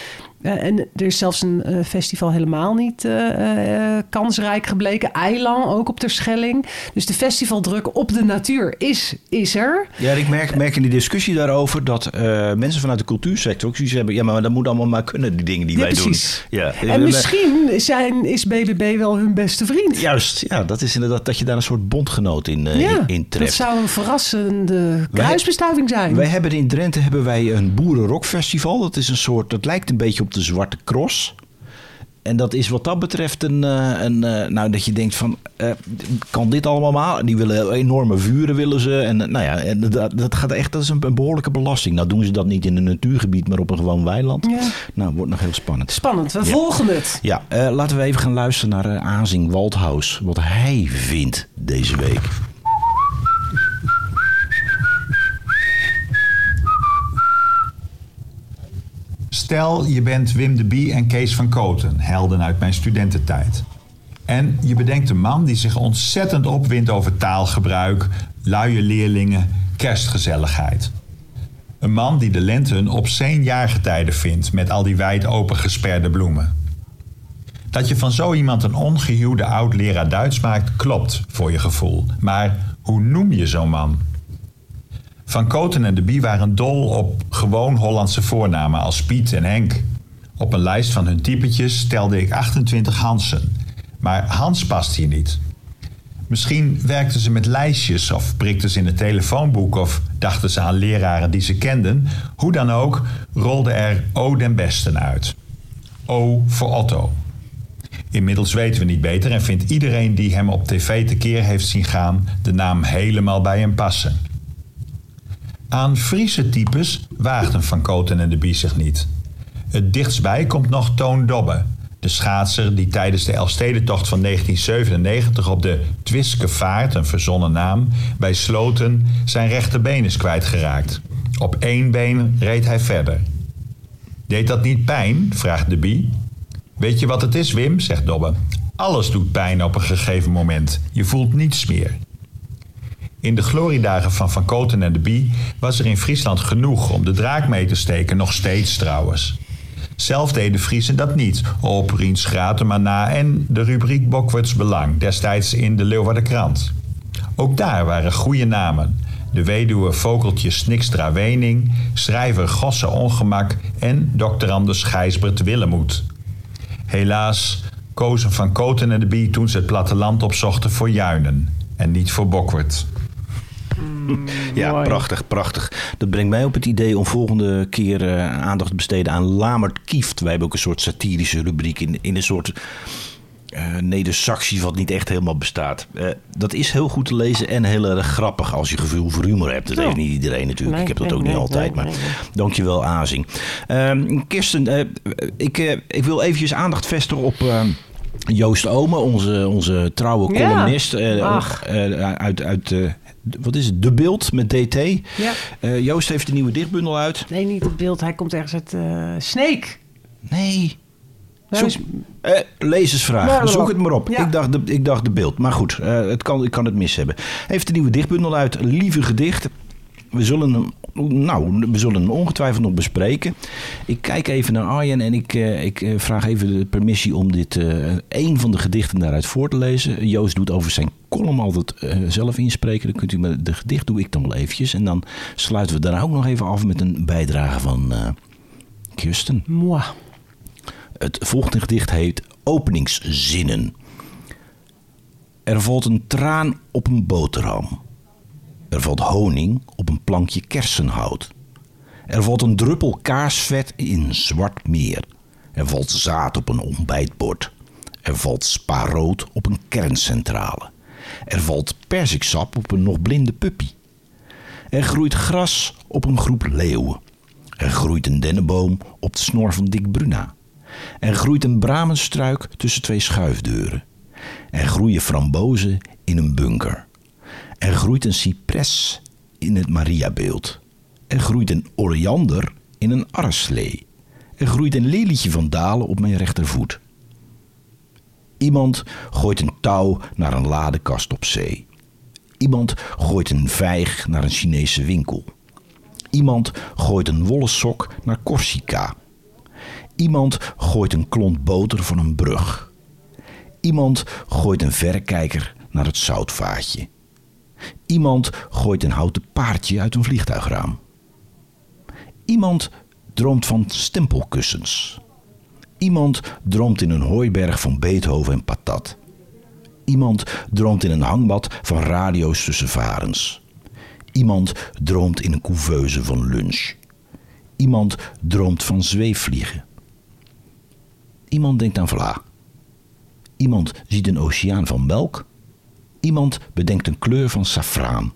[0.42, 5.12] Uh, en er is zelfs een uh, festival helemaal niet uh, kansrijk gebleken.
[5.12, 6.66] Eiland, ook op Terschelling.
[6.94, 9.88] Dus de festivaldruk op de natuur is, is er.
[9.98, 12.10] Ja, ik merk, merk in die discussie daarover dat
[12.56, 14.16] mensen vanuit de cultuursector ook zoiets hebben.
[14.16, 16.46] Ja, maar dat moet allemaal maar kunnen, die dingen die ja, wij precies.
[16.50, 16.60] doen.
[16.60, 20.00] Ja, en misschien zijn, is BBB wel hun beste vriend.
[20.00, 23.30] Juist, ja, dat is inderdaad dat je daar een soort bondgenoot in, ja, in, in
[23.30, 23.58] treft.
[23.58, 26.16] Dat zou een verrassende kruisbestuiving zijn.
[26.16, 28.80] Wij hebben in Drenthe hebben wij een boerenrockfestival.
[28.80, 31.36] Dat is een soort, dat lijkt een beetje op de Zwarte Cross.
[32.22, 34.20] En dat is wat dat betreft een, een,
[34.54, 35.72] nou dat je denkt van, uh,
[36.30, 37.26] kan dit allemaal maar?
[37.26, 39.00] Die willen enorme vuren willen ze.
[39.00, 41.96] En nou ja, en dat, dat gaat echt, dat is een, een, behoorlijke belasting.
[41.96, 44.46] Nou doen ze dat niet in een natuurgebied, maar op een gewoon weiland.
[44.50, 44.70] Ja.
[44.94, 45.92] Nou, wordt nog heel spannend.
[45.92, 46.46] Spannend, we ja.
[46.46, 47.20] volgen het.
[47.22, 50.20] Ja, uh, laten we even gaan luisteren naar uh, Azing Waldhaus.
[50.24, 52.30] Wat hij vindt deze week.
[59.30, 63.64] Stel, je bent Wim de Bie en Kees van Koten, helden uit mijn studententijd.
[64.26, 68.08] En je bedenkt een man die zich ontzettend opwindt over taalgebruik,
[68.44, 70.92] luie leerlingen, kerstgezelligheid.
[71.80, 76.10] Een man die de lente een obscene jaargetijde vindt met al die wijd open gesperde
[76.10, 76.58] bloemen.
[77.70, 82.06] Dat je van zo iemand een ongehuwde oud-leraar Duits maakt, klopt voor je gevoel.
[82.20, 84.00] Maar hoe noem je zo'n man?
[85.30, 89.84] Van Koten en de Bie waren dol op gewoon Hollandse voornamen als Piet en Henk.
[90.38, 93.56] Op een lijst van hun typetjes stelde ik 28 Hansen.
[94.00, 95.40] Maar Hans past hier niet.
[96.28, 100.76] Misschien werkten ze met lijstjes of prikten ze in het telefoonboek of dachten ze aan
[100.76, 102.08] leraren die ze kenden.
[102.36, 105.36] Hoe dan ook rolde er O den Besten uit.
[106.06, 107.14] O voor Otto.
[108.12, 111.84] Inmiddels weten we niet beter en vindt iedereen die hem op tv tekeer heeft zien
[111.84, 114.29] gaan de naam helemaal bij hem passen.
[115.72, 119.08] Aan Friese types waagden Van Koten en de Bie zich niet.
[119.70, 121.64] Het dichtstbij komt nog Toon Dobbe,
[122.00, 127.88] de schaatser die tijdens de Elfstedentocht van 1997 op de Twiske Vaart, een verzonnen naam,
[128.18, 131.02] bij Sloten zijn rechterbeen is kwijtgeraakt.
[131.38, 133.22] Op één been reed hij verder.
[134.28, 135.32] Deed dat niet pijn?
[135.34, 136.10] vraagt de Bie.
[136.78, 137.80] Weet je wat het is, Wim?
[137.80, 138.34] zegt Dobbe.
[138.76, 140.80] Alles doet pijn op een gegeven moment.
[140.92, 141.98] Je voelt niets meer.
[143.22, 147.06] In de gloriedagen van Van Koten en de Bie was er in Friesland genoeg om
[147.06, 149.40] de draak mee te steken, nog steeds trouwens.
[149.96, 152.32] Zelf deden Friesen dat niet, op Riens
[152.78, 156.72] na en de rubriek Bokwerts Belang, destijds in de Leeuwardenkrant.
[157.36, 159.00] Ook daar waren goede namen.
[159.34, 164.22] De weduwe Vogeltje Snikstra Wening, schrijver Gosse Ongemak en.
[164.50, 166.04] Anders Gijsbert Willemoed.
[166.86, 171.92] Helaas kozen Van Koten en de Bie toen ze het platteland opzochten voor Juinen en
[171.92, 172.86] niet voor Bokwert.
[174.54, 174.84] Ja, Mooi.
[174.84, 175.72] prachtig, prachtig.
[175.98, 179.80] Dat brengt mij op het idee om volgende keer eh, aandacht te besteden aan Lamert
[179.86, 180.20] Kieft.
[180.20, 182.54] Wij hebben ook een soort satirische rubriek in, in een soort
[183.50, 185.88] eh Neder-Saxie wat niet echt helemaal bestaat.
[185.94, 189.26] Eh, dat is heel goed te lezen en heel erg grappig als je gevoel voor
[189.26, 189.68] humor hebt.
[189.68, 189.84] Dat Ja.
[189.84, 190.72] heeft niet iedereen natuurlijk.
[190.72, 191.76] Nee, ik heb dat nee, ook niet altijd.
[191.76, 191.88] maar
[192.34, 193.28] dankjewel, Azing.
[193.68, 194.92] Ehm Kirsten,
[195.38, 197.36] ik, ik wil eventjes aandacht vestigen op...
[198.34, 200.50] Joost Ome, onze, onze trouwe Ja.
[200.50, 202.74] columnist uit, uit
[203.40, 203.82] wat is het?
[203.82, 204.76] De Beeld met DT.
[205.18, 205.32] Ja.
[205.60, 207.26] Eh, Joost heeft een nieuwe dichtbundel uit.
[207.30, 208.02] Nee, niet het beeld.
[208.02, 209.68] Hij komt ergens uit eh Snake.
[210.20, 210.78] Nee.
[211.50, 211.82] Nou, Zoek,
[212.22, 213.28] eh, lezersvraag.
[213.28, 214.08] Ja, Zoek het maar op.
[214.10, 214.26] ja.
[214.26, 215.38] Ik, dacht de, ik dacht de beeld.
[215.38, 217.16] Maar goed, het kan, ik kan het mis hebben.
[217.48, 218.62] Heeft een nieuwe dichtbundel uit.
[218.62, 219.50] Lieve gedicht.
[220.12, 220.72] We zullen hem,
[221.24, 223.34] nou, we zullen hem ongetwijfeld nog bespreken.
[223.86, 227.60] Ik kijk even naar Arjen en ik, ik vraag even de permissie om dit
[228.10, 230.08] een van de gedichten daaruit voor te lezen.
[230.08, 232.88] Joost doet over zijn column altijd eh, zelf inspreken.
[232.88, 234.74] Dan kunt u me de gedicht doe ik dan wel eventjes.
[234.74, 235.04] En dan
[235.36, 238.10] sluiten we daarna ook nog even af met een bijdrage van eh
[238.96, 239.44] Kirsten.
[239.48, 239.82] Moi.
[240.98, 243.76] Het volgende gedicht heet Openingszinnen.
[245.44, 247.82] Er valt een traan op een boterham.
[248.70, 251.30] Er valt honing op een plankje kersenhout.
[252.06, 255.04] Er valt een druppel kaarsvet in zwart meer.
[255.52, 257.52] Er valt zaad op een ontbijtbord.
[258.02, 260.72] Er valt spaarrood op een kerncentrale.
[261.26, 263.68] Er valt persiksap op een nog blinde puppy.
[264.70, 267.00] Er groeit gras op een groep leeuwen.
[267.58, 270.36] Er groeit een dennenboom op de snor van Dick Bruna.
[271.00, 273.84] Er groeit een bramenstruik tussen twee schuifdeuren.
[274.50, 276.88] Er groeien frambozen in een bunker.
[277.58, 279.02] Er groeit een cipres
[279.38, 280.60] in het Mariabeeld.
[281.08, 283.88] Er groeit een oriander in een arreslee.
[284.36, 286.80] Er groeit een lelietje van dalen op mijn rechtervoet.
[288.40, 291.68] Iemand gooit een touw naar een ladekast op zee.
[292.38, 295.24] Iemand gooit een vijg naar een Chinese winkel.
[296.10, 298.94] Iemand gooit een wollen sok naar Corsica.
[299.96, 302.72] Iemand gooit een klont boter van een brug.
[303.62, 306.88] Iemand gooit een verrekijker naar het zoutvaatje.
[307.86, 310.80] Iemand gooit een houten paardje uit een vliegtuigraam.
[312.26, 312.70] Iemand
[313.14, 315.00] droomt van stempelkussens.
[315.80, 318.98] Iemand droomt in een hooiberg van Beethoven en patat.
[319.86, 323.42] Iemand droomt in een hangbad van radio's tussen varens.
[324.12, 326.76] Iemand droomt in een couveuse van lunch.
[327.56, 329.66] Iemand droomt van zweefvliegen.
[331.28, 332.22] Iemand denkt aan vla.
[333.38, 335.26] Iemand ziet een oceaan van melk.
[336.00, 338.14] Iemand bedenkt een kleur van safraan.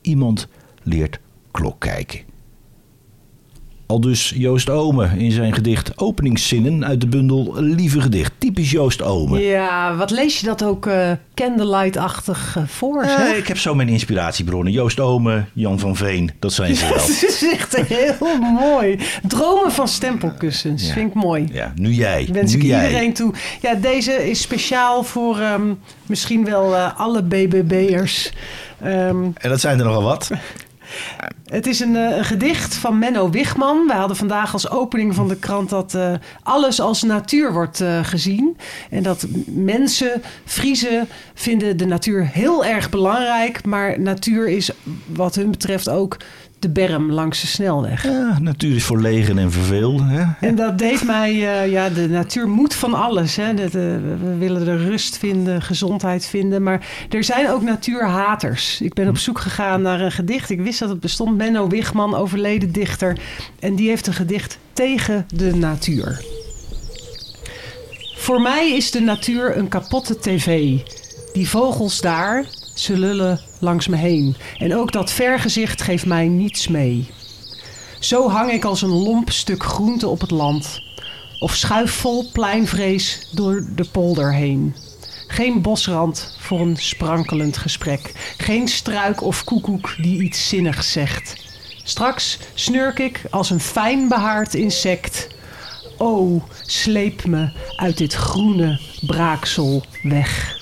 [0.00, 0.48] Iemand
[0.82, 2.31] leert klok kijken.
[3.92, 8.32] Al dus Joost Ome in zijn gedicht Openingszinnen uit de bundel Lieve Gedicht.
[8.38, 9.40] Typisch Joost Ome.
[9.40, 13.36] Ja, wat lees je dat ook eh, candlelight-achtig eh, voor, zeg?
[13.36, 14.72] ik heb zo mijn inspiratiebronnen.
[14.72, 16.94] Joost Ome, Jan van Veen, dat zijn ze wel.
[16.94, 18.98] Het is echt heel mooi.
[19.28, 20.86] Dromen van stempelkussens.
[20.86, 20.92] Ja.
[20.92, 21.48] Vind ik mooi.
[21.52, 22.28] Ja, nu jij.
[22.32, 22.86] Wens nu ik jij.
[22.86, 23.34] iedereen toe.
[23.60, 25.72] Ja, deze is speciaal voor ehm,
[26.06, 28.32] misschien wel alle BBB'ers.
[28.80, 30.30] Ehm, En dat zijn er nogal wat.
[31.44, 33.86] Het is een, eh, een gedicht van Menno Wigman.
[33.86, 38.04] Wij hadden vandaag als opening van de krant dat eh, alles als natuur wordt eh,
[38.04, 38.56] gezien.
[38.90, 43.64] En dat mensen, Friese, vinden de natuur heel erg belangrijk.
[43.64, 44.70] Maar natuur is
[45.06, 46.16] wat hun betreft ook
[46.62, 48.02] de berm langs de snelweg.
[48.02, 50.00] Ja, natuur is verlegen en verveeld.
[50.04, 50.24] Hè?
[50.40, 53.36] En dat deed mij, eh, ja, de natuur moet van alles.
[53.36, 53.54] Hè.
[53.54, 56.62] Dat, we willen de rust vinden, gezondheid vinden.
[56.62, 58.80] Maar er zijn ook natuurhaters.
[58.80, 60.50] Ik ben op zoek gegaan naar een gedicht.
[60.50, 61.36] Ik wist dat het bestond.
[61.36, 63.18] Menno Wigman, overleden dichter.
[63.58, 66.24] En die heeft een gedicht tegen de natuur.
[68.16, 70.78] Voor mij is de natuur een kapotte tv.
[71.32, 74.36] Die vogels daar, ze lullen langs me heen.
[74.58, 77.10] En ook dat vergezicht geeft mij niets mee.
[78.00, 80.82] Zo hang ik als een lomp stuk groente op het land.
[81.38, 84.74] Of schuif vol pleinvrees door de polder heen.
[85.26, 88.34] Geen bosrand voor een sprankelend gesprek.
[88.36, 91.36] Geen struik of koekoek die iets zinnigs zegt.
[91.84, 95.28] Straks snurk ik als een fijn behaard insect.
[95.98, 100.61] O, sleep me uit dit groene braaksel weg.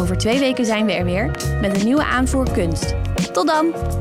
[0.00, 2.94] Over twee weken zijn we er weer met een nieuwe aanvoer kunst.
[3.32, 3.99] Tot dan!